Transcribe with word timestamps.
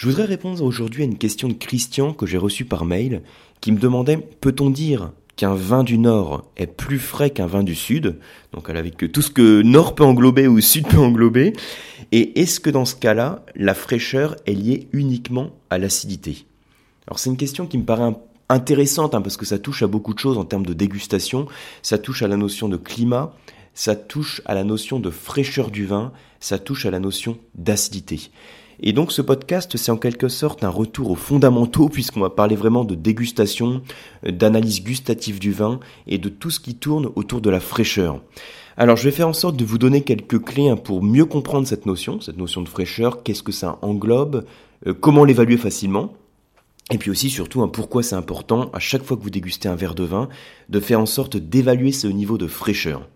Je 0.00 0.06
voudrais 0.06 0.24
répondre 0.24 0.64
aujourd'hui 0.64 1.02
à 1.02 1.04
une 1.04 1.18
question 1.18 1.46
de 1.46 1.52
Christian 1.52 2.14
que 2.14 2.24
j'ai 2.24 2.38
reçue 2.38 2.64
par 2.64 2.86
mail 2.86 3.20
qui 3.60 3.70
me 3.70 3.78
demandait 3.78 4.16
peut-on 4.16 4.70
dire 4.70 5.12
qu'un 5.36 5.54
vin 5.54 5.84
du 5.84 5.98
Nord 5.98 6.50
est 6.56 6.66
plus 6.66 6.98
frais 6.98 7.28
qu'un 7.28 7.46
vin 7.46 7.62
du 7.62 7.74
Sud, 7.74 8.16
donc 8.54 8.70
avec 8.70 9.12
tout 9.12 9.20
ce 9.20 9.30
que 9.30 9.60
Nord 9.60 9.94
peut 9.94 10.04
englober 10.04 10.48
ou 10.48 10.58
Sud 10.62 10.88
peut 10.88 10.96
englober, 10.96 11.52
et 12.12 12.40
est-ce 12.40 12.60
que 12.60 12.70
dans 12.70 12.86
ce 12.86 12.94
cas-là, 12.94 13.44
la 13.54 13.74
fraîcheur 13.74 14.36
est 14.46 14.54
liée 14.54 14.88
uniquement 14.94 15.50
à 15.68 15.76
l'acidité? 15.76 16.46
Alors 17.06 17.18
c'est 17.18 17.28
une 17.28 17.36
question 17.36 17.66
qui 17.66 17.76
me 17.76 17.84
paraît 17.84 18.14
intéressante 18.48 19.14
hein, 19.14 19.20
parce 19.20 19.36
que 19.36 19.44
ça 19.44 19.58
touche 19.58 19.82
à 19.82 19.86
beaucoup 19.86 20.14
de 20.14 20.18
choses 20.18 20.38
en 20.38 20.46
termes 20.46 20.64
de 20.64 20.72
dégustation, 20.72 21.46
ça 21.82 21.98
touche 21.98 22.22
à 22.22 22.28
la 22.28 22.38
notion 22.38 22.70
de 22.70 22.78
climat, 22.78 23.34
ça 23.74 23.96
touche 23.96 24.40
à 24.46 24.54
la 24.54 24.64
notion 24.64 24.98
de 24.98 25.10
fraîcheur 25.10 25.70
du 25.70 25.84
vin, 25.84 26.12
ça 26.40 26.58
touche 26.58 26.86
à 26.86 26.90
la 26.90 27.00
notion 27.00 27.36
d'acidité. 27.54 28.30
Et 28.82 28.92
donc 28.92 29.12
ce 29.12 29.20
podcast, 29.20 29.76
c'est 29.76 29.92
en 29.92 29.98
quelque 29.98 30.28
sorte 30.28 30.64
un 30.64 30.70
retour 30.70 31.10
aux 31.10 31.16
fondamentaux 31.16 31.88
puisqu'on 31.92 32.20
va 32.20 32.30
parler 32.30 32.56
vraiment 32.56 32.84
de 32.84 32.94
dégustation, 32.94 33.82
euh, 34.26 34.32
d'analyse 34.32 34.82
gustative 34.82 35.38
du 35.38 35.52
vin 35.52 35.80
et 36.06 36.18
de 36.18 36.28
tout 36.28 36.50
ce 36.50 36.60
qui 36.60 36.74
tourne 36.74 37.10
autour 37.14 37.40
de 37.40 37.50
la 37.50 37.60
fraîcheur. 37.60 38.20
Alors 38.76 38.96
je 38.96 39.04
vais 39.04 39.10
faire 39.10 39.28
en 39.28 39.34
sorte 39.34 39.56
de 39.56 39.64
vous 39.64 39.78
donner 39.78 40.02
quelques 40.02 40.42
clés 40.42 40.70
hein, 40.70 40.76
pour 40.76 41.02
mieux 41.02 41.26
comprendre 41.26 41.66
cette 41.66 41.84
notion, 41.84 42.20
cette 42.20 42.38
notion 42.38 42.62
de 42.62 42.68
fraîcheur, 42.68 43.22
qu'est-ce 43.22 43.42
que 43.42 43.52
ça 43.52 43.78
englobe, 43.82 44.46
euh, 44.86 44.94
comment 44.94 45.24
l'évaluer 45.24 45.58
facilement? 45.58 46.14
Et 46.90 46.98
puis 46.98 47.10
aussi, 47.10 47.30
surtout, 47.30 47.62
hein, 47.62 47.68
pourquoi 47.68 48.02
c'est 48.02 48.16
important, 48.16 48.70
à 48.72 48.80
chaque 48.80 49.04
fois 49.04 49.16
que 49.16 49.22
vous 49.22 49.30
dégustez 49.30 49.68
un 49.68 49.76
verre 49.76 49.94
de 49.94 50.02
vin, 50.02 50.28
de 50.70 50.80
faire 50.80 50.98
en 50.98 51.06
sorte 51.06 51.36
d'évaluer 51.36 51.92
ce 51.92 52.08
niveau 52.08 52.36
de 52.36 52.48
fraîcheur. 52.48 53.06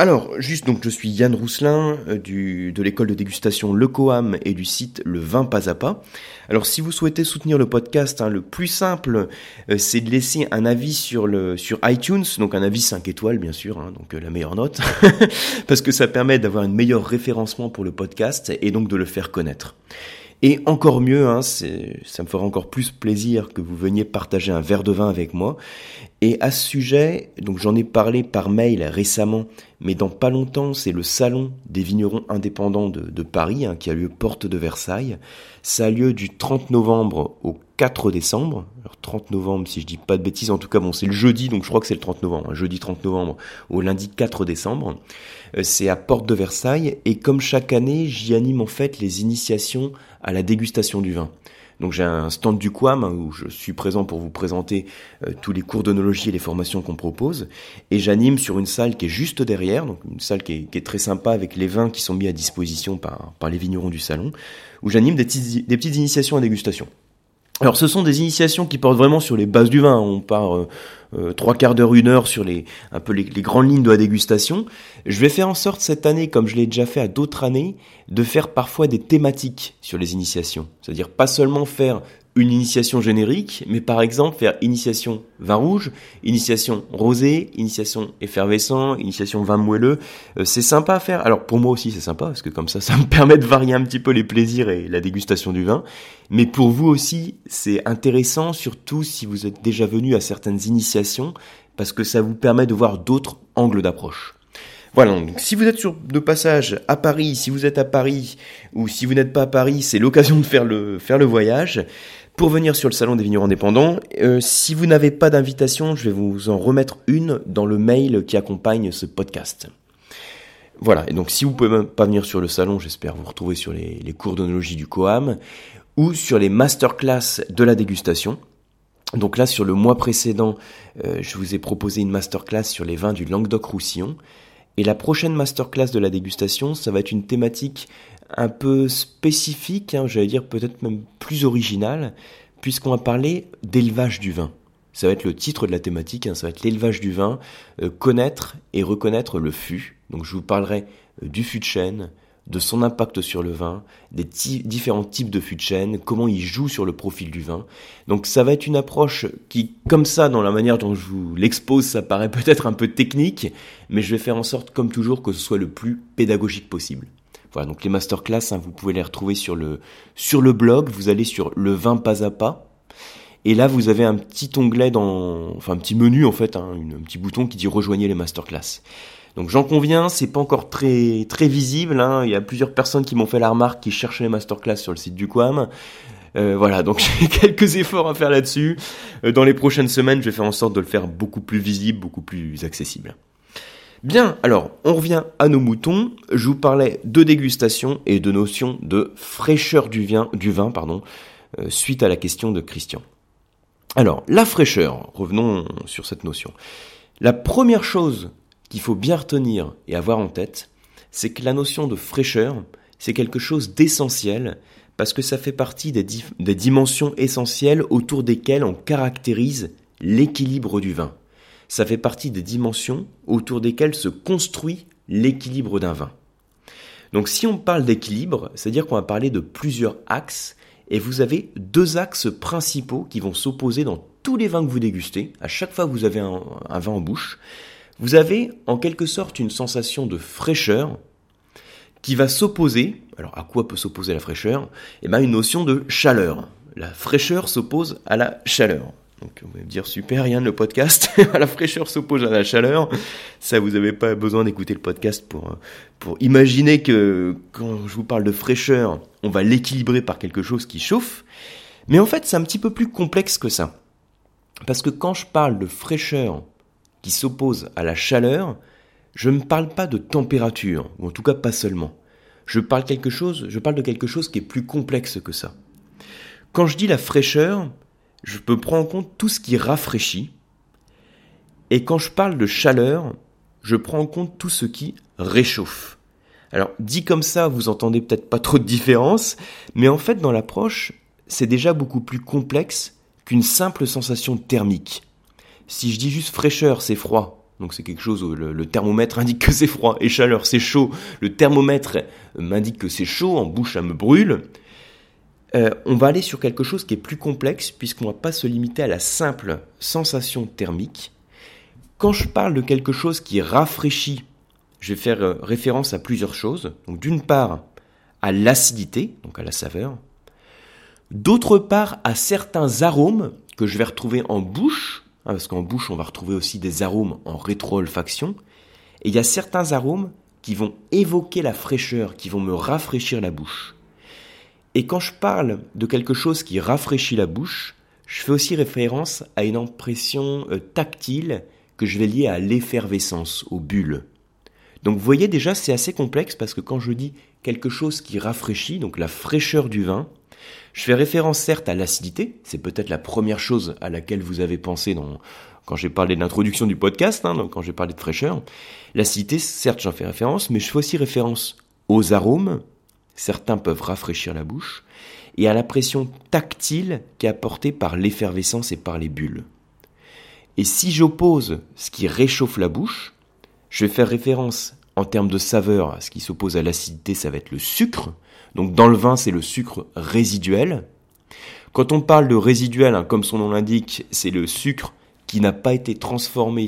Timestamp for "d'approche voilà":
103.82-105.12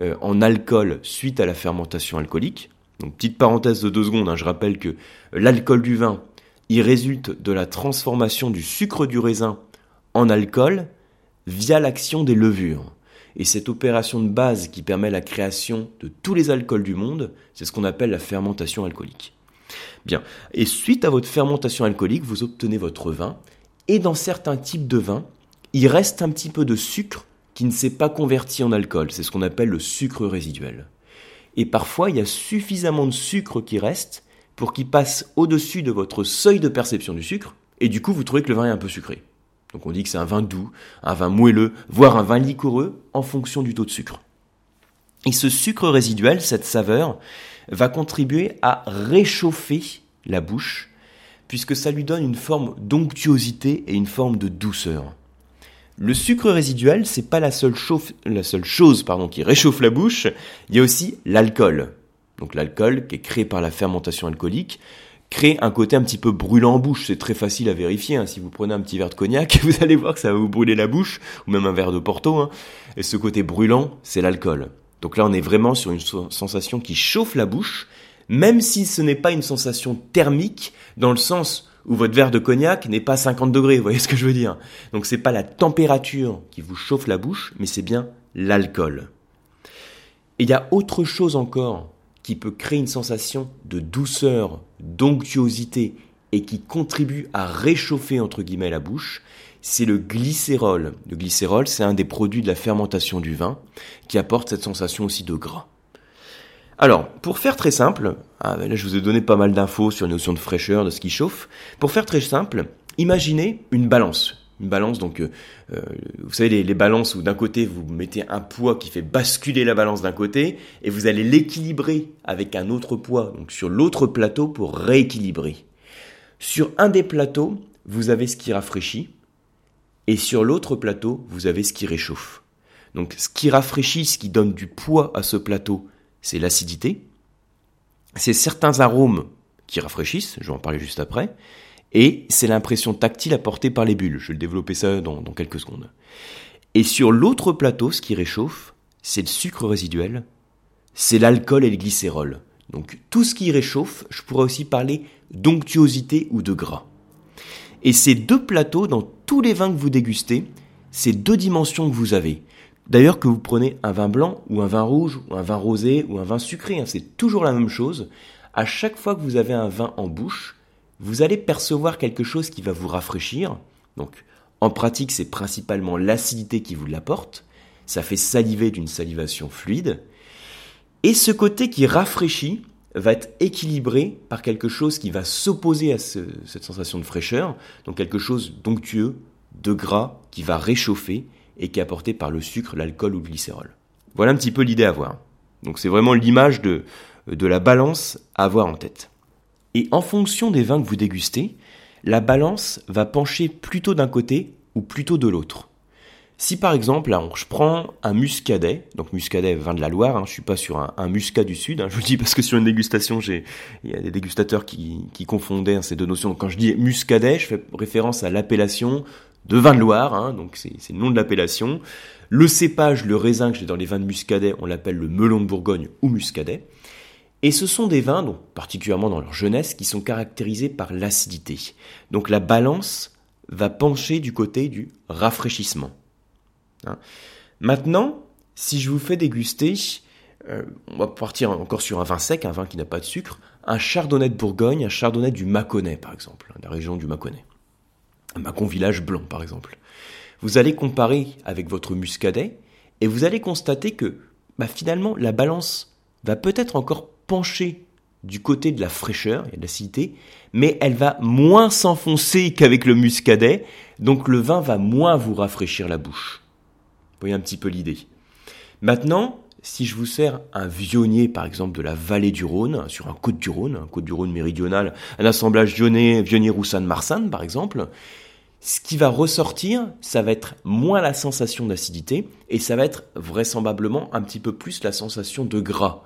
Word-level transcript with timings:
euh, 0.00 0.14
en 0.20 0.42
alcool 0.42 1.00
suite 1.02 1.40
à 1.40 1.46
la 1.46 1.54
fermentation 1.54 2.18
alcoolique. 2.18 2.70
Donc 3.00 3.14
petite 3.14 3.38
parenthèse 3.38 3.82
de 3.82 3.90
deux 3.90 4.04
secondes, 4.04 4.28
hein, 4.28 4.36
je 4.36 4.44
rappelle 4.44 4.78
que 4.78 4.96
l'alcool 5.32 5.82
du 5.82 5.96
vin, 5.96 6.22
il 6.68 6.80
résulte 6.80 7.42
de 7.42 7.52
la 7.52 7.66
transformation 7.66 8.50
du 8.50 8.62
sucre 8.62 9.06
du 9.06 9.18
raisin 9.18 9.58
en 10.14 10.28
alcool 10.28 10.86
via 11.46 11.80
l'action 11.80 12.24
des 12.24 12.34
levures. 12.34 12.92
Et 13.36 13.44
cette 13.44 13.68
opération 13.68 14.20
de 14.20 14.28
base 14.28 14.68
qui 14.68 14.82
permet 14.82 15.10
la 15.10 15.20
création 15.20 15.90
de 16.00 16.08
tous 16.08 16.34
les 16.34 16.50
alcools 16.50 16.84
du 16.84 16.94
monde, 16.94 17.32
c'est 17.52 17.64
ce 17.64 17.72
qu'on 17.72 17.84
appelle 17.84 18.10
la 18.10 18.20
fermentation 18.20 18.84
alcoolique. 18.84 19.34
Bien. 20.06 20.22
Et 20.52 20.66
suite 20.66 21.04
à 21.04 21.10
votre 21.10 21.28
fermentation 21.28 21.84
alcoolique, 21.84 22.22
vous 22.22 22.42
obtenez 22.44 22.78
votre 22.78 23.10
vin. 23.10 23.36
Et 23.88 23.98
dans 23.98 24.14
certains 24.14 24.56
types 24.56 24.86
de 24.86 24.98
vins, 24.98 25.26
il 25.72 25.88
reste 25.88 26.22
un 26.22 26.30
petit 26.30 26.48
peu 26.48 26.64
de 26.64 26.76
sucre 26.76 27.26
qui 27.54 27.64
ne 27.64 27.70
s'est 27.70 27.90
pas 27.90 28.08
converti 28.08 28.62
en 28.62 28.72
alcool. 28.72 29.10
C'est 29.10 29.22
ce 29.22 29.30
qu'on 29.30 29.42
appelle 29.42 29.68
le 29.68 29.80
sucre 29.80 30.26
résiduel. 30.26 30.86
Et 31.56 31.66
parfois, 31.66 32.10
il 32.10 32.16
y 32.16 32.20
a 32.20 32.26
suffisamment 32.26 33.06
de 33.06 33.12
sucre 33.12 33.60
qui 33.60 33.78
reste 33.78 34.24
pour 34.56 34.72
qu'il 34.72 34.88
passe 34.88 35.32
au-dessus 35.36 35.82
de 35.82 35.92
votre 35.92 36.24
seuil 36.24 36.60
de 36.60 36.68
perception 36.68 37.14
du 37.14 37.22
sucre, 37.22 37.54
et 37.80 37.88
du 37.88 38.00
coup, 38.00 38.12
vous 38.12 38.24
trouvez 38.24 38.42
que 38.42 38.48
le 38.48 38.54
vin 38.54 38.66
est 38.66 38.70
un 38.70 38.76
peu 38.76 38.88
sucré. 38.88 39.22
Donc 39.72 39.86
on 39.86 39.92
dit 39.92 40.04
que 40.04 40.08
c'est 40.08 40.18
un 40.18 40.24
vin 40.24 40.42
doux, 40.42 40.70
un 41.02 41.14
vin 41.14 41.28
moelleux, 41.28 41.72
voire 41.88 42.16
un 42.16 42.22
vin 42.22 42.38
liquoreux, 42.38 43.02
en 43.12 43.22
fonction 43.22 43.62
du 43.62 43.74
taux 43.74 43.84
de 43.84 43.90
sucre. 43.90 44.20
Et 45.26 45.32
ce 45.32 45.48
sucre 45.48 45.88
résiduel, 45.88 46.40
cette 46.40 46.64
saveur, 46.64 47.18
va 47.68 47.88
contribuer 47.88 48.58
à 48.62 48.84
réchauffer 48.86 49.82
la 50.26 50.40
bouche, 50.40 50.90
puisque 51.48 51.74
ça 51.74 51.90
lui 51.90 52.04
donne 52.04 52.22
une 52.22 52.34
forme 52.34 52.76
d'onctuosité 52.78 53.84
et 53.88 53.94
une 53.94 54.06
forme 54.06 54.36
de 54.36 54.48
douceur. 54.48 55.14
Le 55.96 56.12
sucre 56.12 56.50
résiduel, 56.50 57.06
c'est 57.06 57.30
pas 57.30 57.38
la 57.38 57.52
seule, 57.52 57.74
la 58.26 58.42
seule 58.42 58.64
chose 58.64 59.04
qui 59.30 59.44
réchauffe 59.44 59.80
la 59.80 59.90
bouche, 59.90 60.26
il 60.68 60.76
y 60.76 60.80
a 60.80 60.82
aussi 60.82 61.18
l'alcool. 61.24 61.92
Donc 62.38 62.56
l'alcool, 62.56 63.06
qui 63.06 63.14
est 63.14 63.20
créé 63.20 63.44
par 63.44 63.60
la 63.60 63.70
fermentation 63.70 64.26
alcoolique, 64.26 64.80
crée 65.30 65.56
un 65.60 65.70
côté 65.70 65.94
un 65.94 66.02
petit 66.02 66.18
peu 66.18 66.32
brûlant 66.32 66.74
en 66.74 66.78
bouche. 66.80 67.04
C'est 67.06 67.18
très 67.18 67.34
facile 67.34 67.68
à 67.68 67.74
vérifier. 67.74 68.16
Hein. 68.16 68.26
Si 68.26 68.40
vous 68.40 68.50
prenez 68.50 68.74
un 68.74 68.80
petit 68.80 68.98
verre 68.98 69.10
de 69.10 69.14
cognac, 69.14 69.60
vous 69.62 69.74
allez 69.80 69.94
voir 69.94 70.14
que 70.14 70.20
ça 70.20 70.32
va 70.32 70.38
vous 70.38 70.48
brûler 70.48 70.74
la 70.74 70.88
bouche, 70.88 71.20
ou 71.46 71.52
même 71.52 71.66
un 71.66 71.72
verre 71.72 71.92
de 71.92 72.00
Porto. 72.00 72.38
Hein. 72.38 72.50
Et 72.96 73.04
ce 73.04 73.16
côté 73.16 73.44
brûlant, 73.44 73.98
c'est 74.02 74.20
l'alcool. 74.20 74.70
Donc 75.00 75.16
là, 75.16 75.24
on 75.24 75.32
est 75.32 75.40
vraiment 75.40 75.76
sur 75.76 75.92
une 75.92 76.00
sensation 76.00 76.80
qui 76.80 76.96
chauffe 76.96 77.36
la 77.36 77.46
bouche, 77.46 77.86
même 78.28 78.60
si 78.60 78.84
ce 78.84 79.00
n'est 79.00 79.14
pas 79.14 79.30
une 79.30 79.42
sensation 79.42 79.94
thermique, 80.12 80.72
dans 80.96 81.10
le 81.10 81.18
sens 81.18 81.70
où 81.86 81.94
votre 81.94 82.14
verre 82.14 82.30
de 82.30 82.38
cognac 82.38 82.88
n'est 82.88 83.00
pas 83.00 83.16
50 83.16 83.52
degrés, 83.52 83.76
vous 83.76 83.82
voyez 83.82 83.98
ce 83.98 84.08
que 84.08 84.16
je 84.16 84.26
veux 84.26 84.32
dire 84.32 84.56
Donc 84.92 85.06
c'est 85.06 85.18
pas 85.18 85.32
la 85.32 85.42
température 85.42 86.40
qui 86.50 86.60
vous 86.60 86.76
chauffe 86.76 87.06
la 87.06 87.18
bouche, 87.18 87.54
mais 87.58 87.66
c'est 87.66 87.82
bien 87.82 88.08
l'alcool. 88.34 89.10
Et 90.38 90.44
il 90.44 90.50
y 90.50 90.54
a 90.54 90.66
autre 90.70 91.04
chose 91.04 91.36
encore 91.36 91.90
qui 92.22 92.34
peut 92.36 92.50
créer 92.50 92.78
une 92.78 92.86
sensation 92.86 93.48
de 93.66 93.80
douceur, 93.80 94.60
d'onctuosité 94.80 95.94
et 96.32 96.42
qui 96.42 96.60
contribue 96.60 97.28
à 97.32 97.46
réchauffer 97.46 98.18
entre 98.18 98.42
guillemets 98.42 98.70
la 98.70 98.80
bouche, 98.80 99.22
c'est 99.60 99.84
le 99.84 99.98
glycérol. 99.98 100.94
Le 101.08 101.16
glycérol, 101.16 101.68
c'est 101.68 101.84
un 101.84 101.94
des 101.94 102.04
produits 102.04 102.42
de 102.42 102.46
la 102.46 102.54
fermentation 102.54 103.20
du 103.20 103.34
vin 103.34 103.58
qui 104.08 104.18
apporte 104.18 104.48
cette 104.48 104.62
sensation 104.62 105.04
aussi 105.04 105.22
de 105.22 105.34
gras. 105.34 105.68
Alors, 106.78 107.08
pour 107.08 107.38
faire 107.38 107.56
très 107.56 107.70
simple, 107.70 108.16
ah, 108.40 108.56
ben 108.56 108.68
là 108.68 108.76
je 108.76 108.84
vous 108.84 108.96
ai 108.96 109.00
donné 109.00 109.20
pas 109.20 109.36
mal 109.36 109.52
d'infos 109.52 109.90
sur 109.90 110.06
la 110.06 110.12
notion 110.12 110.32
de 110.32 110.38
fraîcheur, 110.38 110.84
de 110.84 110.90
ce 110.90 111.00
qui 111.00 111.10
chauffe. 111.10 111.48
Pour 111.78 111.92
faire 111.92 112.04
très 112.04 112.20
simple, 112.20 112.66
imaginez 112.98 113.62
une 113.70 113.88
balance. 113.88 114.44
Une 114.60 114.68
balance, 114.68 114.98
donc, 114.98 115.20
euh, 115.20 115.30
euh, 115.72 115.82
vous 116.22 116.32
savez, 116.32 116.62
les, 116.62 116.74
balances 116.74 117.16
où 117.16 117.22
d'un 117.22 117.34
côté 117.34 117.66
vous 117.66 117.84
mettez 117.86 118.28
un 118.28 118.40
poids 118.40 118.78
qui 118.78 118.88
fait 118.88 119.02
basculer 119.02 119.64
la 119.64 119.74
balance 119.74 120.02
d'un 120.02 120.12
côté, 120.12 120.58
et 120.82 120.90
vous 120.90 121.06
allez 121.06 121.24
l'équilibrer 121.24 122.08
avec 122.24 122.54
un 122.54 122.70
autre 122.70 122.96
poids, 122.96 123.32
donc 123.36 123.50
sur 123.50 123.68
l'autre 123.68 124.06
plateau 124.06 124.46
pour 124.46 124.76
rééquilibrer. 124.76 125.64
Sur 126.38 126.70
un 126.78 126.88
des 126.88 127.02
plateaux, 127.02 127.60
vous 127.86 128.10
avez 128.10 128.26
ce 128.26 128.36
qui 128.36 128.52
rafraîchit, 128.52 129.10
et 130.06 130.16
sur 130.16 130.44
l'autre 130.44 130.76
plateau, 130.76 131.24
vous 131.28 131.46
avez 131.46 131.62
ce 131.62 131.72
qui 131.72 131.86
réchauffe. 131.86 132.42
Donc, 132.94 133.14
ce 133.16 133.28
qui 133.28 133.50
rafraîchit, 133.50 134.04
ce 134.04 134.18
qui 134.18 134.28
donne 134.28 134.52
du 134.52 134.68
poids 134.68 135.10
à 135.14 135.24
ce 135.24 135.36
plateau, 135.36 135.88
c'est 136.24 136.38
l'acidité, 136.38 137.02
c'est 138.16 138.32
certains 138.32 138.80
arômes 138.80 139.26
qui 139.66 139.78
rafraîchissent, 139.78 140.38
je 140.40 140.46
vais 140.46 140.54
en 140.54 140.58
parler 140.58 140.78
juste 140.78 140.98
après, 140.98 141.36
et 141.92 142.24
c'est 142.30 142.46
l'impression 142.46 142.94
tactile 142.94 143.34
apportée 143.34 143.70
par 143.70 143.84
les 143.84 143.94
bulles. 143.94 144.18
Je 144.18 144.32
vais 144.32 144.38
développer 144.38 144.72
ça 144.72 145.02
dans, 145.02 145.22
quelques 145.22 145.60
secondes. 145.60 145.90
Et 146.72 146.82
sur 146.82 147.12
l'autre 147.12 147.52
plateau, 147.52 147.92
ce 147.92 148.00
qui 148.00 148.14
réchauffe, 148.14 148.74
c'est 149.02 149.20
le 149.20 149.26
sucre 149.26 149.66
résiduel, 149.68 150.24
c'est 150.94 151.18
l'alcool 151.18 151.62
et 151.62 151.70
le 151.70 151.76
glycérol. 151.76 152.40
Donc 152.70 152.98
tout 153.10 153.22
ce 153.22 153.34
qui 153.34 153.52
réchauffe, 153.52 154.04
je 154.08 154.22
pourrais 154.22 154.44
aussi 154.44 154.64
parler 154.64 155.02
d'onctuosité 155.30 156.26
ou 156.30 156.40
de 156.40 156.54
gras. 156.54 156.86
Et 157.82 157.92
ces 157.92 158.14
deux 158.14 158.46
plateaux, 158.46 158.86
dans 158.86 159.02
tous 159.26 159.42
les 159.42 159.52
vins 159.52 159.70
que 159.70 159.78
vous 159.78 159.90
dégustez, 159.90 160.46
ces 160.90 161.12
deux 161.12 161.36
dimensions 161.36 161.88
que 161.90 161.94
vous 161.94 162.14
avez. 162.14 162.42
D'ailleurs 162.88 163.18
que 163.18 163.28
vous 163.28 163.38
prenez 163.38 163.78
un 163.82 163.92
vin 163.92 164.08
blanc 164.08 164.42
ou 164.48 164.60
un 164.60 164.66
vin 164.66 164.82
rouge 164.82 165.20
ou 165.28 165.36
un 165.36 165.42
vin 165.42 165.56
rosé 165.56 166.04
ou 166.08 166.18
un 166.18 166.24
vin 166.24 166.38
sucré, 166.38 166.78
hein, 166.78 166.84
c'est 166.86 167.16
toujours 167.16 167.44
la 167.44 167.52
même 167.52 167.68
chose. 167.68 168.08
À 168.52 168.66
chaque 168.66 168.96
fois 168.96 169.14
que 169.14 169.20
vous 169.20 169.36
avez 169.36 169.54
un 169.54 169.68
vin 169.68 169.94
en 169.96 170.06
bouche, 170.06 170.56
vous 171.00 171.22
allez 171.22 171.36
percevoir 171.36 171.98
quelque 171.98 172.24
chose 172.24 172.50
qui 172.50 172.62
va 172.62 172.72
vous 172.72 172.88
rafraîchir. 172.88 173.56
Donc 173.96 174.24
en 174.60 174.70
pratique, 174.70 175.12
c'est 175.12 175.30
principalement 175.30 175.96
l'acidité 175.96 176.62
qui 176.62 176.74
vous 176.74 176.86
l'apporte. 176.86 177.44
Ça 177.86 178.02
fait 178.02 178.16
saliver 178.16 178.70
d'une 178.70 178.86
salivation 178.86 179.48
fluide. 179.48 180.02
Et 181.02 181.14
ce 181.14 181.32
côté 181.32 181.68
qui 181.68 181.86
rafraîchit 181.86 182.62
va 182.94 183.12
être 183.12 183.28
équilibré 183.40 184.18
par 184.28 184.40
quelque 184.40 184.68
chose 184.68 184.98
qui 184.98 185.10
va 185.10 185.24
s'opposer 185.24 185.92
à 185.92 185.98
cette 185.98 186.64
sensation 186.64 186.98
de 186.98 187.04
fraîcheur, 187.04 187.56
donc 187.84 187.96
quelque 187.96 188.18
chose 188.18 188.54
d'onctueux, 188.62 189.16
de 189.62 189.72
gras, 189.72 190.20
qui 190.30 190.42
va 190.42 190.58
réchauffer 190.58 191.26
et 191.58 191.68
qui 191.68 191.80
est 191.80 191.82
apporté 191.82 192.14
par 192.14 192.30
le 192.30 192.40
sucre, 192.40 192.76
l'alcool 192.76 193.14
ou 193.14 193.18
le 193.18 193.24
glycérol. 193.24 193.70
Voilà 194.14 194.32
un 194.32 194.36
petit 194.36 194.52
peu 194.52 194.62
l'idée 194.62 194.84
à 194.84 194.92
voir. 194.92 195.18
Donc 195.62 195.78
c'est 195.78 195.88
vraiment 195.88 196.14
l'image 196.14 196.60
de, 196.62 196.84
de 197.26 197.46
la 197.46 197.60
balance 197.60 198.18
à 198.34 198.44
avoir 198.44 198.66
en 198.66 198.74
tête. 198.74 199.10
Et 199.74 199.88
en 199.90 200.02
fonction 200.02 200.50
des 200.50 200.62
vins 200.62 200.80
que 200.80 200.86
vous 200.86 200.96
dégustez, 200.96 201.56
la 202.04 202.20
balance 202.20 202.80
va 202.88 203.06
pencher 203.06 203.48
plutôt 203.48 203.94
d'un 203.94 204.08
côté 204.08 204.52
ou 204.74 204.82
plutôt 204.82 205.18
de 205.18 205.28
l'autre. 205.28 205.68
Si 206.36 206.56
par 206.56 206.72
exemple, 206.72 207.10
là, 207.10 207.22
je 207.34 207.44
prends 207.48 207.94
un 208.02 208.12
muscadet, 208.12 208.84
donc 208.96 209.12
muscadet 209.12 209.54
vin 209.54 209.72
de 209.72 209.80
la 209.80 209.88
Loire, 209.88 210.16
hein, 210.16 210.24
je 210.26 210.32
suis 210.32 210.42
pas 210.42 210.56
sur 210.56 210.92
un, 210.96 211.08
muscat 211.08 211.44
du 211.44 211.54
Sud, 211.54 211.80
hein, 211.80 211.86
je 211.88 211.94
vous 211.94 212.02
dis 212.02 212.16
parce 212.16 212.34
que 212.34 212.42
sur 212.42 212.58
une 212.58 212.64
dégustation, 212.64 213.20
il 213.20 213.44
y 213.84 213.94
a 213.94 214.00
des 214.00 214.10
dégustateurs 214.10 214.66
qui, 214.66 215.06
qui 215.12 215.26
confondaient 215.26 215.76
hein, 215.76 215.82
ces 215.82 215.94
deux 215.94 216.06
notions. 216.06 216.34
quand 216.34 216.48
je 216.48 216.58
dis 216.58 216.74
muscadet, 216.74 217.38
je 217.38 217.46
fais 217.46 217.62
référence 217.72 218.24
à 218.24 218.30
l'appellation 218.30 219.04
de 219.46 219.58
vin 219.58 219.74
de 219.74 219.80
Loire, 219.80 220.14
hein, 220.14 220.32
donc 220.32 220.56
c'est, 220.56 220.72
le 220.90 220.98
nom 220.98 221.10
de 221.10 221.16
l'appellation. 221.16 221.80
Le 222.30 222.48
cépage, 222.48 223.04
le 223.04 223.16
raisin 223.16 223.52
que 223.52 223.58
j'ai 223.58 223.66
dans 223.66 223.76
les 223.76 223.84
vins 223.84 224.00
de 224.00 224.04
muscadet, 224.04 224.54
on 224.58 224.66
l'appelle 224.66 224.96
le 224.96 225.08
melon 225.08 225.40
de 225.40 225.46
Bourgogne 225.46 225.88
ou 226.02 226.08
muscadet. 226.08 226.66
Et 227.42 227.50
ce 227.50 227.66
sont 227.66 227.86
des 227.86 228.00
vins, 228.00 228.22
donc 228.22 228.38
particulièrement 228.54 229.10
dans 229.10 229.20
leur 229.20 229.34
jeunesse, 229.34 229.74
qui 229.74 229.84
sont 229.84 230.00
caractérisés 230.00 230.70
par 230.70 230.92
l'acidité. 230.92 231.58
Donc 232.10 232.30
la 232.30 232.40
balance 232.40 233.12
va 233.48 233.68
pencher 233.68 234.20
du 234.20 234.32
côté 234.32 234.68
du 234.68 234.88
rafraîchissement. 235.10 235.90
Hein. 236.86 236.98
Maintenant, 237.60 238.24
si 238.54 238.80
je 238.80 238.90
vous 238.90 238.98
fais 238.98 239.18
déguster, 239.18 239.74
euh, 240.48 240.62
on 240.88 240.96
va 240.96 241.08
partir 241.08 241.50
encore 241.50 241.82
sur 241.82 242.00
un 242.00 242.04
vin 242.04 242.18
sec, 242.18 242.46
un 242.46 242.52
vin 242.52 242.64
qui 242.64 242.78
n'a 242.78 242.86
pas 242.86 243.00
de 243.00 243.04
sucre, 243.04 243.40
un 243.66 243.78
chardonnay 243.78 244.30
de 244.30 244.34
Bourgogne, 244.34 244.86
un 244.86 244.90
chardonnay 244.90 245.30
du 245.30 245.44
Mâconnais 245.44 245.98
par 245.98 246.14
exemple, 246.14 246.50
hein, 246.50 246.60
la 246.62 246.70
région 246.70 246.96
du 246.96 247.06
Mâconnais. 247.06 247.44
Un 248.34 248.40
Mâcon 248.40 248.66
village 248.66 249.02
blanc 249.02 249.22
par 249.28 249.42
exemple. 249.42 249.78
Vous 250.40 250.58
allez 250.58 250.74
comparer 250.74 251.28
avec 251.44 251.68
votre 251.68 251.94
muscadet 251.94 252.58
et 253.00 253.06
vous 253.06 253.24
allez 253.24 253.40
constater 253.40 253.92
que 253.92 254.18
bah, 254.58 254.66
finalement 254.66 255.16
la 255.16 255.32
balance 255.32 255.96
va 256.24 256.36
peut-être 256.36 256.76
encore 256.76 257.08
pencher 257.26 257.84
du 258.22 258.40
côté 258.40 258.72
de 258.72 258.80
la 258.80 258.88
fraîcheur 258.88 259.46
et 259.52 259.56
de 259.56 259.62
l'acidité, 259.62 260.14
mais 260.52 260.78
elle 260.80 260.94
va 260.94 261.18
moins 261.20 261.68
s'enfoncer 261.68 262.54
qu'avec 262.54 262.86
le 262.86 262.94
muscadet, 262.94 263.66
donc 263.98 264.28
le 264.28 264.38
vin 264.38 264.60
va 264.60 264.78
moins 264.78 265.16
vous 265.16 265.34
rafraîchir 265.34 265.88
la 265.88 265.98
bouche 265.98 266.40
voyez 267.24 267.34
un 267.34 267.40
petit 267.40 267.56
peu 267.56 267.68
l'idée. 267.68 267.98
Maintenant, 268.82 269.40
si 269.62 269.86
je 269.86 269.94
vous 269.94 270.04
sers 270.04 270.40
un 270.52 270.66
vionnier, 270.66 271.26
par 271.26 271.46
exemple, 271.46 271.76
de 271.76 271.82
la 271.82 271.94
vallée 271.94 272.32
du 272.32 272.44
Rhône, 272.44 272.84
sur 272.88 273.08
un 273.08 273.14
côte 273.14 273.38
du 273.38 273.48
Rhône, 273.48 273.78
un 273.82 273.86
côte 273.86 274.04
du 274.04 274.12
Rhône 274.12 274.30
méridional, 274.30 274.92
un 275.18 275.24
assemblage 275.24 275.74
vionnier, 275.74 276.20
vionnier 276.22 276.50
roussanne 276.50 276.84
marsanne 276.84 277.30
par 277.30 277.42
exemple, 277.42 277.88
ce 278.66 278.80
qui 278.80 278.96
va 278.96 279.08
ressortir, 279.08 279.90
ça 280.00 280.22
va 280.22 280.32
être 280.32 280.54
moins 280.64 281.02
la 281.02 281.12
sensation 281.12 281.66
d'acidité, 281.66 282.26
et 282.48 282.58
ça 282.58 282.76
va 282.76 282.86
être 282.86 283.04
vraisemblablement 283.14 284.08
un 284.14 284.22
petit 284.22 284.40
peu 284.40 284.54
plus 284.54 284.82
la 284.82 284.90
sensation 284.90 285.44
de 285.44 285.60
gras. 285.60 286.02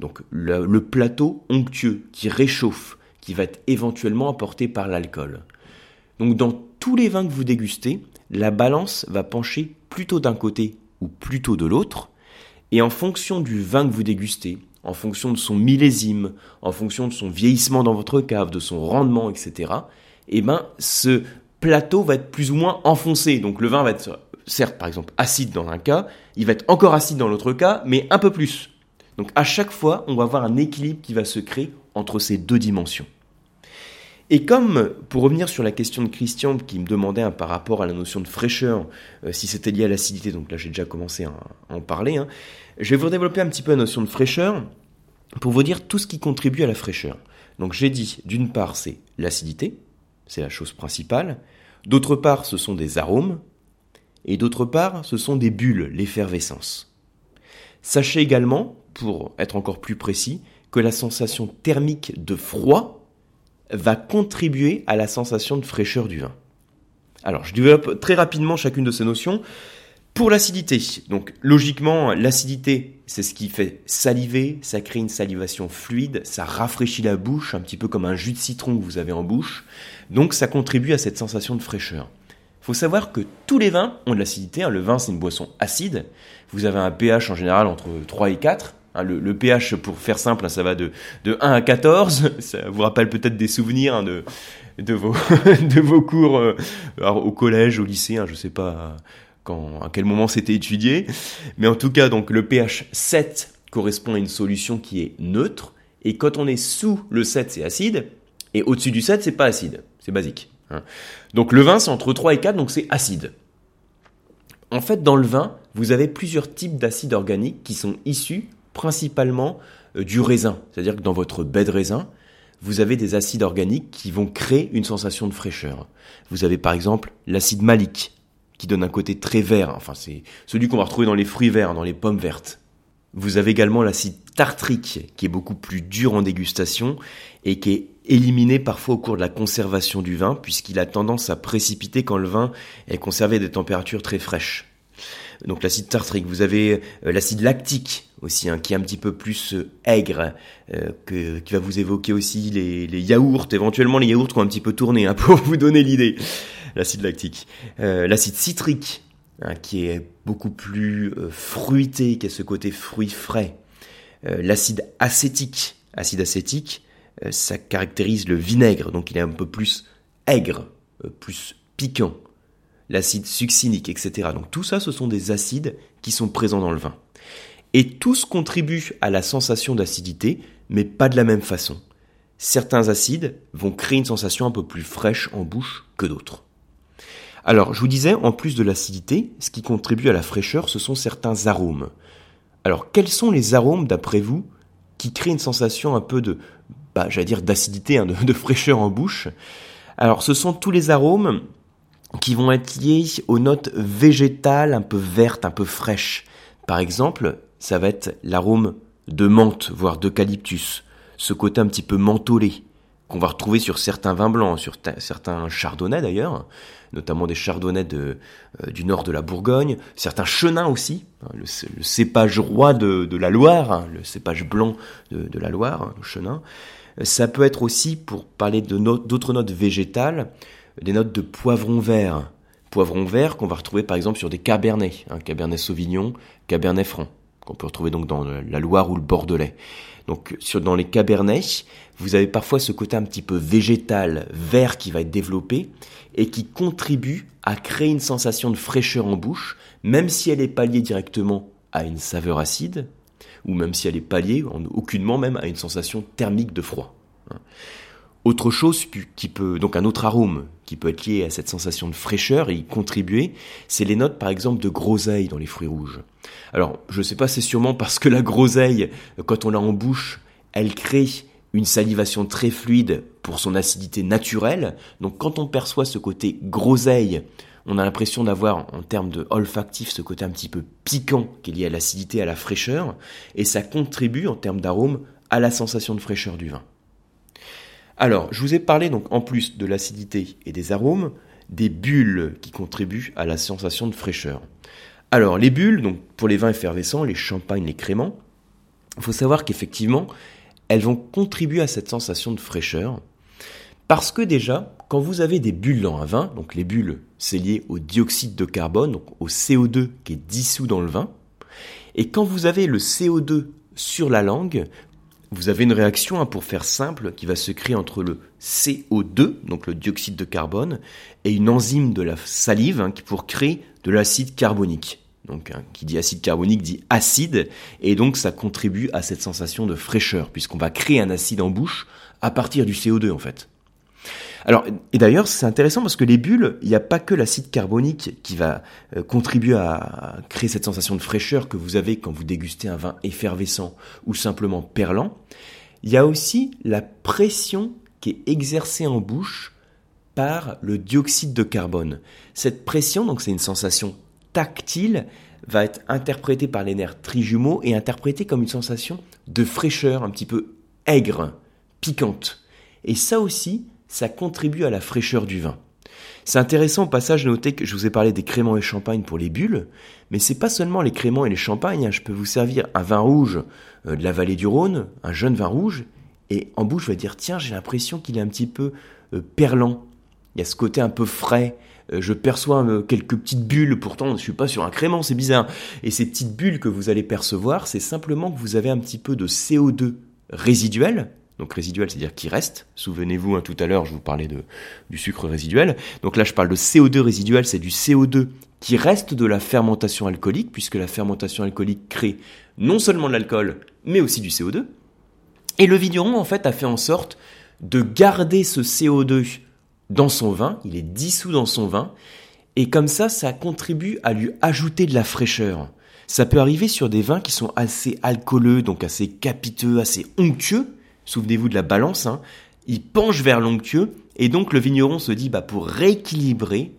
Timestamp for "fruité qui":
161.30-162.26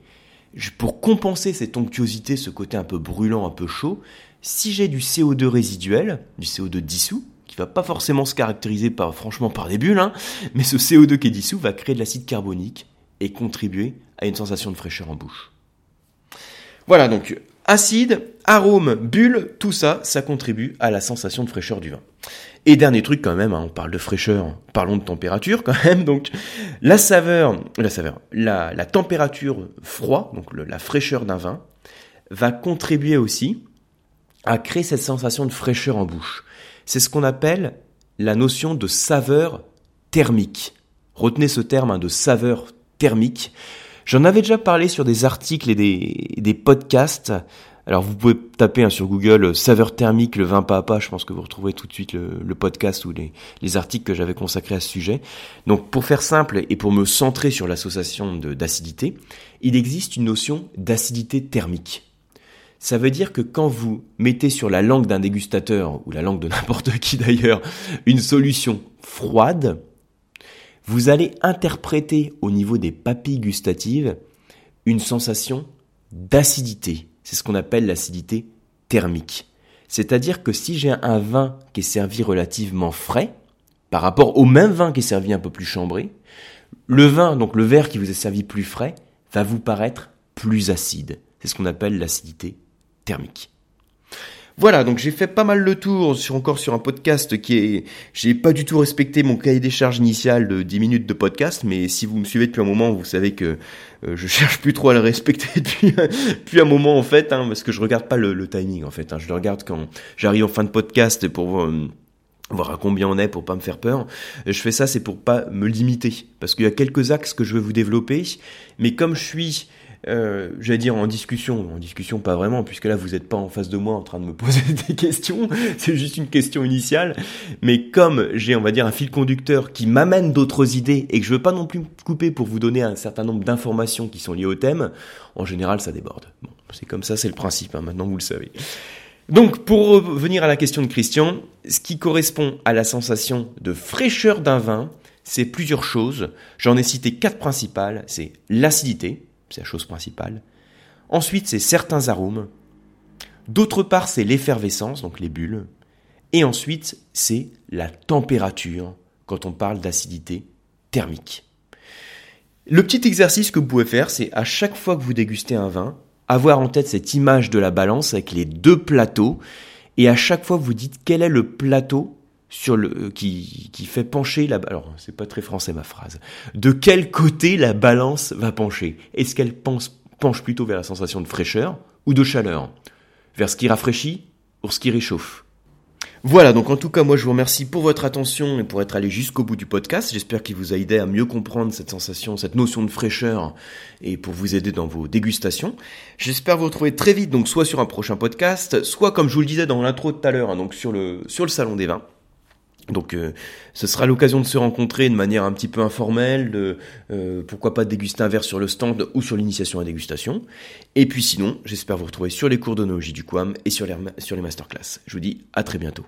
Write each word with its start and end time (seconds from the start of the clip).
pour 0.78 1.02
compenser 1.02 1.54
cette 1.54 1.78
onctuosité, 1.78 2.38
ce 2.38 2.50
côté 2.50 2.78
un 2.78 2.84
peu 2.84 2.98
brûlant, 2.98 3.46
un 3.46 3.52
peu 3.52 3.68
chaud, 3.68 4.02
si 4.42 4.74
j'ai 4.74 4.88
du 4.88 5.00
CO2 5.00 5.46
résiduel, 5.46 6.20
du 6.38 6.48
CO2 6.48 6.78
dissous, 6.78 7.24
qui 7.48 7.56
va 7.56 7.66
pas 7.66 7.84
forcément 7.84 8.26
se 8.26 8.36
caractériser 8.36 8.90
par, 8.90 9.14
franchement 9.14 9.50
par 9.50 9.68
des 9.68 9.78
bulles, 9.78 10.00
hein, 10.00 10.14
mais 10.54 10.64
ce 10.64 10.78
CO2 10.78 11.18
qui 11.18 11.28
est 11.28 11.32
dissous 11.32 11.60
va 11.60 11.74
créer 11.74 11.96
de 11.96 12.00
l'acide 12.00 12.26
carbonique 12.26 12.88
et 13.20 13.32
contribuer 13.32 13.94
à 14.18 14.26
une 14.26 14.36
sensation 14.36 14.72
de 14.72 14.76
fraîcheur 14.76 15.10
en 15.10 15.16
bouche. 15.16 15.52
Voilà 16.88 17.08
donc 17.08 17.40
acide, 17.66 18.33
arôme, 18.46 18.96
bulle, 18.96 19.52
tout 19.60 19.72
ça, 19.72 20.00
ça 20.04 20.22
contribue 20.22 20.76
à 20.80 20.92
la 20.92 21.02
sensation 21.02 21.44
de 21.44 21.50
fraîcheur 21.50 21.80
du 21.80 21.90
vin. 21.90 22.00
Et 22.66 22.78
dernier 22.78 23.02
truc 23.02 23.22
quand 23.22 23.36
même, 23.36 23.54
hein, 23.54 23.64
on 23.66 23.70
parle 23.70 23.92
de 23.92 23.98
fraîcheur, 23.98 24.58
parlons 24.72 24.98
de 24.98 25.04
température 25.04 25.64
quand 25.64 25.84
même. 25.84 26.04
Donc 26.04 26.32
la 26.82 26.98
saveur, 26.98 27.60
la 27.78 27.90
saveur, 27.90 28.22
la, 28.32 28.74
température 28.86 29.68
froid, 29.82 30.32
donc 30.34 30.46
la 30.54 30.80
fraîcheur 30.80 31.26
d'un 31.26 31.38
vin, 31.38 31.62
va 32.32 32.52
contribuer 32.52 33.18
aussi 33.18 33.64
à 34.46 34.58
créer 34.58 34.84
cette 34.84 35.02
sensation 35.02 35.46
de 35.46 35.52
fraîcheur 35.52 35.98
en 35.98 36.06
bouche. 36.06 36.44
C'est 36.86 37.00
ce 37.00 37.10
qu'on 37.10 37.24
appelle 37.24 37.76
la 38.18 38.36
notion 38.36 38.76
de 38.76 38.88
saveur 38.88 39.64
thermique. 40.12 40.74
Retenez 41.16 41.48
ce 41.48 41.62
terme 41.62 41.92
hein, 41.92 42.00
de 42.00 42.08
saveur 42.08 42.68
thermique. 42.98 43.54
J'en 44.06 44.26
avais 44.26 44.42
déjà 44.42 44.58
parlé 44.58 44.88
sur 44.88 45.06
des 45.06 45.26
articles 45.26 45.70
et 45.70 45.76
des 45.76 46.54
podcasts. 46.54 47.34
Alors 47.86 48.02
vous 48.02 48.16
pouvez 48.16 48.38
taper 48.38 48.84
hein, 48.84 48.90
sur 48.90 49.08
Google 49.08 49.46
euh, 49.46 49.54
saveur 49.54 49.96
thermique, 49.96 50.38
le 50.38 50.46
vin 50.46 50.62
pas 50.62 50.78
à 50.78 50.84
pas, 50.84 51.00
je 51.00 51.10
pense 51.10 51.26
que 51.26 51.34
vous 51.34 51.42
retrouverez 51.42 51.74
tout 51.74 51.86
de 51.86 51.94
suite 51.94 52.14
le, 52.14 52.56
podcast 52.56 53.04
ou 53.04 53.12
les, 53.12 53.34
les, 53.62 53.76
articles 53.76 54.06
que 54.06 54.14
j'avais 54.14 54.34
consacrés 54.34 54.76
à 54.76 54.80
ce 54.80 54.88
sujet. 54.88 55.22
Donc 55.68 55.90
pour 55.90 56.06
faire 56.06 56.22
simple 56.22 56.66
et 56.70 56.76
pour 56.78 56.94
me 56.94 57.04
centrer 57.04 57.52
sur 57.52 57.68
l'association 57.68 58.36
d'acidité, 58.36 59.16
il 59.62 59.76
existe 59.76 60.16
une 60.16 60.24
notion 60.24 60.70
d'acidité 60.78 61.44
thermique. 61.44 62.14
Ça 62.80 62.98
veut 62.98 63.12
dire 63.12 63.32
que 63.32 63.42
quand 63.42 63.68
vous 63.68 64.04
mettez 64.18 64.50
sur 64.50 64.70
la 64.70 64.82
langue 64.82 65.06
d'un 65.06 65.22
dégustateur, 65.22 66.06
ou 66.06 66.12
la 66.12 66.22
langue 66.22 66.42
de 66.42 66.48
n'importe 66.50 67.00
qui 67.00 67.18
d'ailleurs, 67.18 67.62
une 68.06 68.20
solution 68.20 68.82
froide, 69.02 69.82
vous 70.86 71.08
allez 71.08 71.32
interpréter 71.42 72.34
au 72.42 72.52
niveau 72.52 72.78
des 72.78 72.92
papilles 72.92 73.40
gustatives 73.40 74.18
une 74.86 75.00
sensation 75.00 75.66
d'acidité. 76.12 77.08
C'est 77.24 77.36
ce 77.36 77.44
qu'on 77.44 77.56
appelle 77.56 77.86
l'acidité 77.86 78.46
thermique. 78.90 79.50
C'est-à-dire 79.88 80.44
que 80.44 80.52
si 80.52 80.78
j'ai 80.78 80.92
un 80.92 81.20
vin 81.20 81.60
qui 81.74 81.82
est 81.82 81.84
servi 81.84 82.24
relativement 82.24 82.92
frais, 82.92 83.34
par 83.90 84.02
rapport 84.02 84.38
au 84.38 84.46
même 84.46 84.72
vin 84.72 84.92
qui 84.92 85.02
est 85.02 85.04
servi 85.04 85.34
un 85.34 85.40
peu 85.40 85.52
plus 85.52 85.66
chambré, 85.66 86.12
le 86.88 87.06
vin, 87.06 87.36
donc 87.36 87.56
le 87.56 87.64
verre 87.64 87.90
qui 87.90 87.98
vous 87.98 88.10
est 88.10 88.14
servi 88.14 88.44
plus 88.44 88.64
frais, 88.64 88.96
va 89.32 89.44
vous 89.44 89.60
paraître 89.60 90.10
plus 90.36 90.72
acide. 90.72 91.20
C'est 91.40 91.48
ce 91.48 91.56
qu'on 91.56 91.66
appelle 91.66 91.98
l'acidité 91.98 92.58
thermique. 93.06 93.52
Voilà, 94.58 94.84
donc 94.84 95.00
j'ai 95.00 95.10
fait 95.10 95.26
pas 95.26 95.44
mal 95.44 95.60
le 95.60 95.76
tour 95.76 96.16
sur 96.16 96.36
encore 96.36 96.60
sur 96.60 96.76
un 96.76 96.80
podcast 96.80 97.42
qui 97.42 97.58
est 97.58 97.84
j'ai 98.14 98.36
pas 98.36 98.54
du 98.54 98.66
tout 98.66 98.78
respecté 98.78 99.24
mon 99.24 99.36
cahier 99.36 99.60
des 99.60 99.72
charges 99.72 99.98
initial 99.98 100.48
de 100.48 100.62
10 100.62 100.80
minutes 100.80 101.08
de 101.08 101.14
podcast 101.14 101.64
mais 101.64 101.88
si 101.88 102.06
vous 102.06 102.18
me 102.18 102.24
suivez 102.24 102.46
depuis 102.46 102.62
un 102.62 102.66
moment, 102.66 102.92
vous 102.92 103.04
savez 103.04 103.32
que 103.32 103.58
euh, 104.06 104.16
je 104.16 104.28
cherche 104.28 104.60
plus 104.60 104.74
trop 104.74 104.90
à 104.90 104.94
le 104.94 105.00
respecter 105.00 105.60
depuis 105.60 106.62
un 106.62 106.66
moment 106.66 107.00
en 107.00 107.04
fait 107.04 107.34
hein, 107.34 107.46
parce 107.48 107.64
que 107.64 107.72
je 107.72 107.82
regarde 107.82 108.08
pas 108.08 108.16
le, 108.18 108.48
timing 108.48 108.84
en 108.84 108.92
fait, 108.92 109.12
hein. 109.12 109.18
je 109.18 109.28
le 109.28 109.34
regarde 109.34 109.64
quand 109.64 109.88
j'arrive 110.18 110.46
en 110.46 110.50
fin 110.50 110.64
de 110.64 110.70
podcast 110.70 111.28
pour 111.30 111.62
euh, 111.62 111.90
voir 112.52 112.70
à 112.70 112.78
combien 112.78 113.08
on 113.08 113.18
est 113.18 113.28
pour 113.28 113.46
pas 113.46 113.56
me 113.56 113.62
faire 113.62 113.80
peur. 113.80 114.06
Je 114.46 114.60
fais 114.60 114.72
ça 114.72 114.86
c'est 114.86 115.02
pour 115.02 115.18
pas 115.18 115.46
me 115.50 115.66
limiter 115.66 116.28
parce 116.40 116.54
qu'il 116.54 116.66
y 116.66 116.68
a 116.68 116.72
quelques 116.72 117.10
axes 117.10 117.34
que 117.34 117.44
je 117.44 117.56
veux 117.56 117.62
vous 117.62 117.74
développer 117.74 118.24
mais 118.78 118.94
comme 118.94 119.16
je 119.16 119.24
suis 119.24 119.68
euh, 120.08 120.50
j'allais 120.60 120.78
dire 120.78 120.96
en 120.96 121.08
discussion, 121.08 121.74
en 121.74 121.78
discussion 121.78 122.20
pas 122.20 122.36
vraiment, 122.36 122.64
puisque 122.64 122.86
là 122.86 122.96
vous 122.96 123.10
n'êtes 123.10 123.30
pas 123.30 123.38
en 123.38 123.48
face 123.48 123.70
de 123.70 123.78
moi 123.78 123.96
en 123.96 124.02
train 124.02 124.20
de 124.20 124.26
me 124.26 124.34
poser 124.34 124.62
des 124.88 124.96
questions, 124.96 125.48
c'est 125.78 125.96
juste 125.96 126.18
une 126.18 126.28
question 126.28 126.64
initiale, 126.64 127.16
mais 127.62 127.90
comme 127.90 128.28
j'ai 128.34 128.56
on 128.56 128.62
va 128.62 128.72
dire 128.72 128.86
un 128.86 128.92
fil 128.92 129.12
conducteur 129.12 129.72
qui 129.72 129.88
m'amène 129.88 130.34
d'autres 130.34 130.76
idées 130.76 131.08
et 131.10 131.20
que 131.20 131.26
je 131.26 131.32
veux 131.32 131.42
pas 131.42 131.54
non 131.54 131.66
plus 131.66 131.82
couper 132.04 132.32
pour 132.32 132.48
vous 132.48 132.60
donner 132.60 132.82
un 132.82 132.96
certain 132.96 133.24
nombre 133.24 133.44
d'informations 133.44 134.08
qui 134.08 134.20
sont 134.20 134.34
liées 134.34 134.46
au 134.46 134.56
thème, 134.56 134.92
en 135.36 135.46
général 135.46 135.80
ça 135.80 135.92
déborde. 135.92 136.26
Bon, 136.42 136.50
c'est 136.72 136.86
comme 136.86 137.04
ça, 137.04 137.16
c'est 137.16 137.30
le 137.30 137.36
principe, 137.36 137.76
hein, 137.76 137.82
maintenant 137.82 138.06
vous 138.06 138.18
le 138.18 138.22
savez. 138.22 138.52
Donc 139.30 139.60
pour 139.60 139.88
revenir 139.88 140.44
à 140.44 140.48
la 140.48 140.58
question 140.58 140.82
de 140.82 140.88
Christian, 140.88 141.38
ce 141.68 141.80
qui 141.80 141.98
correspond 141.98 142.58
à 142.66 142.74
la 142.74 142.84
sensation 142.84 143.48
de 143.62 143.72
fraîcheur 143.72 144.42
d'un 144.42 144.60
vin, 144.60 144.92
c'est 145.24 145.46
plusieurs 145.46 145.84
choses. 145.84 146.30
J'en 146.58 146.76
ai 146.76 146.84
cité 146.84 147.16
quatre 147.16 147.38
principales, 147.38 148.04
c'est 148.08 148.34
l'acidité, 148.50 149.24
c'est 149.54 149.62
la 149.62 149.66
chose 149.66 149.86
principale. 149.86 150.42
Ensuite, 151.10 151.48
c'est 151.48 151.60
certains 151.60 152.08
arômes. 152.10 152.48
D'autre 153.48 153.84
part, 153.84 154.08
c'est 154.08 154.24
l'effervescence, 154.24 155.02
donc 155.02 155.20
les 155.20 155.30
bulles. 155.30 155.66
Et 156.32 156.44
ensuite, 156.44 156.98
c'est 157.14 157.50
la 157.70 157.90
température, 157.90 158.96
quand 159.26 159.46
on 159.46 159.52
parle 159.52 159.80
d'acidité 159.80 160.46
thermique. 160.92 161.46
Le 162.66 162.82
petit 162.82 163.08
exercice 163.08 163.52
que 163.52 163.60
vous 163.60 163.66
pouvez 163.66 163.86
faire, 163.86 164.10
c'est 164.10 164.32
à 164.34 164.44
chaque 164.44 164.76
fois 164.76 164.96
que 164.96 165.04
vous 165.04 165.14
dégustez 165.14 165.56
un 165.56 165.68
vin, 165.68 165.98
avoir 166.28 166.60
en 166.60 166.70
tête 166.70 166.88
cette 166.88 167.14
image 167.14 167.50
de 167.50 167.60
la 167.60 167.72
balance 167.72 168.14
avec 168.14 168.32
les 168.32 168.46
deux 168.46 168.82
plateaux, 168.82 169.40
et 169.98 170.10
à 170.10 170.16
chaque 170.16 170.46
fois 170.46 170.58
vous 170.58 170.74
dites 170.74 171.02
quel 171.06 171.22
est 171.22 171.30
le 171.30 171.48
plateau 171.48 172.18
sur 172.54 172.78
le 172.78 173.10
qui, 173.10 173.72
qui 173.74 173.88
fait 173.88 174.04
pencher 174.04 174.46
la 174.46 174.58
alors 174.68 174.94
c'est 174.98 175.16
pas 175.16 175.26
très 175.26 175.42
français 175.42 175.74
ma 175.74 175.84
phrase. 175.84 176.20
De 176.54 176.72
quel 176.72 177.10
côté 177.10 177.58
la 177.58 177.74
balance 177.74 178.32
va 178.32 178.52
pencher? 178.52 178.98
Est-ce 179.16 179.34
qu'elle 179.34 179.56
penche 179.56 179.90
plutôt 180.44 180.64
vers 180.64 180.78
la 180.78 180.84
sensation 180.84 181.20
de 181.20 181.28
fraîcheur 181.28 181.80
ou 182.06 182.14
de 182.14 182.24
chaleur? 182.24 182.70
Vers 183.36 183.50
ce 183.50 183.56
qui 183.56 183.68
rafraîchit 183.68 184.26
ou 184.62 184.70
ce 184.70 184.80
qui 184.80 184.92
réchauffe? 184.92 185.46
Voilà, 186.22 186.54
donc 186.54 186.70
en 186.70 186.78
tout 186.78 186.92
cas, 186.92 187.04
moi 187.04 187.18
je 187.18 187.24
vous 187.24 187.32
remercie 187.32 187.66
pour 187.66 187.82
votre 187.82 188.06
attention 188.06 188.60
et 188.60 188.64
pour 188.64 188.84
être 188.84 188.96
allé 188.96 189.10
jusqu'au 189.10 189.44
bout 189.44 189.56
du 189.56 189.66
podcast. 189.66 190.14
J'espère 190.14 190.44
qu'il 190.44 190.56
vous 190.56 190.74
a 190.74 190.78
aidé 190.78 191.00
à 191.00 191.08
mieux 191.08 191.26
comprendre 191.26 191.74
cette 191.74 191.90
sensation, 191.90 192.38
cette 192.38 192.54
notion 192.54 192.84
de 192.84 192.92
fraîcheur 192.92 193.56
et 194.02 194.16
pour 194.16 194.32
vous 194.32 194.54
aider 194.54 194.72
dans 194.72 194.86
vos 194.86 195.08
dégustations. 195.08 195.76
J'espère 196.20 196.58
vous 196.58 196.66
retrouver 196.66 196.96
très 196.96 197.14
vite, 197.14 197.32
donc 197.32 197.48
soit 197.48 197.66
sur 197.66 197.80
un 197.80 197.86
prochain 197.86 198.16
podcast, 198.16 198.84
soit 198.84 199.12
comme 199.12 199.28
je 199.28 199.34
vous 199.34 199.42
le 199.42 199.48
disais 199.48 199.66
dans 199.66 199.82
l'intro 199.82 200.12
tout 200.12 200.26
à 200.26 200.32
l'heure, 200.32 200.52
hein, 200.52 200.56
donc 200.56 200.76
sur 200.76 200.92
le, 200.92 201.24
sur 201.28 201.46
le 201.46 201.50
salon 201.50 201.76
des 201.76 201.88
vins. 201.88 202.04
Donc 202.90 203.14
euh, 203.14 203.32
ce 203.74 203.88
sera 203.88 204.06
l'occasion 204.06 204.40
de 204.42 204.46
se 204.46 204.58
rencontrer 204.58 205.10
de 205.10 205.16
manière 205.16 205.44
un 205.44 205.54
petit 205.54 205.68
peu 205.68 205.82
informelle, 205.82 206.52
de 206.52 206.78
euh, 207.12 207.42
pourquoi 207.48 207.74
pas 207.74 207.86
déguster 207.86 208.24
un 208.24 208.28
verre 208.28 208.44
sur 208.44 208.60
le 208.60 208.68
stand 208.68 209.08
ou 209.14 209.22
sur 209.22 209.38
l'initiation 209.38 209.80
à 209.80 209.84
dégustation. 209.84 210.42
Et 210.96 211.06
puis 211.06 211.24
sinon, 211.24 211.60
j'espère 211.66 211.98
vous 211.98 212.06
retrouver 212.06 212.30
sur 212.30 212.50
les 212.50 212.60
cours 212.60 212.76
d'onologie 212.76 213.14
du 213.14 213.24
QAM 213.24 213.54
et 213.66 213.70
sur 213.70 213.86
les, 213.86 213.96
sur 214.18 214.36
les 214.36 214.42
masterclass. 214.42 215.00
Je 215.06 215.14
vous 215.14 215.22
dis 215.22 215.46
à 215.54 215.64
très 215.64 215.78
bientôt. 215.78 216.06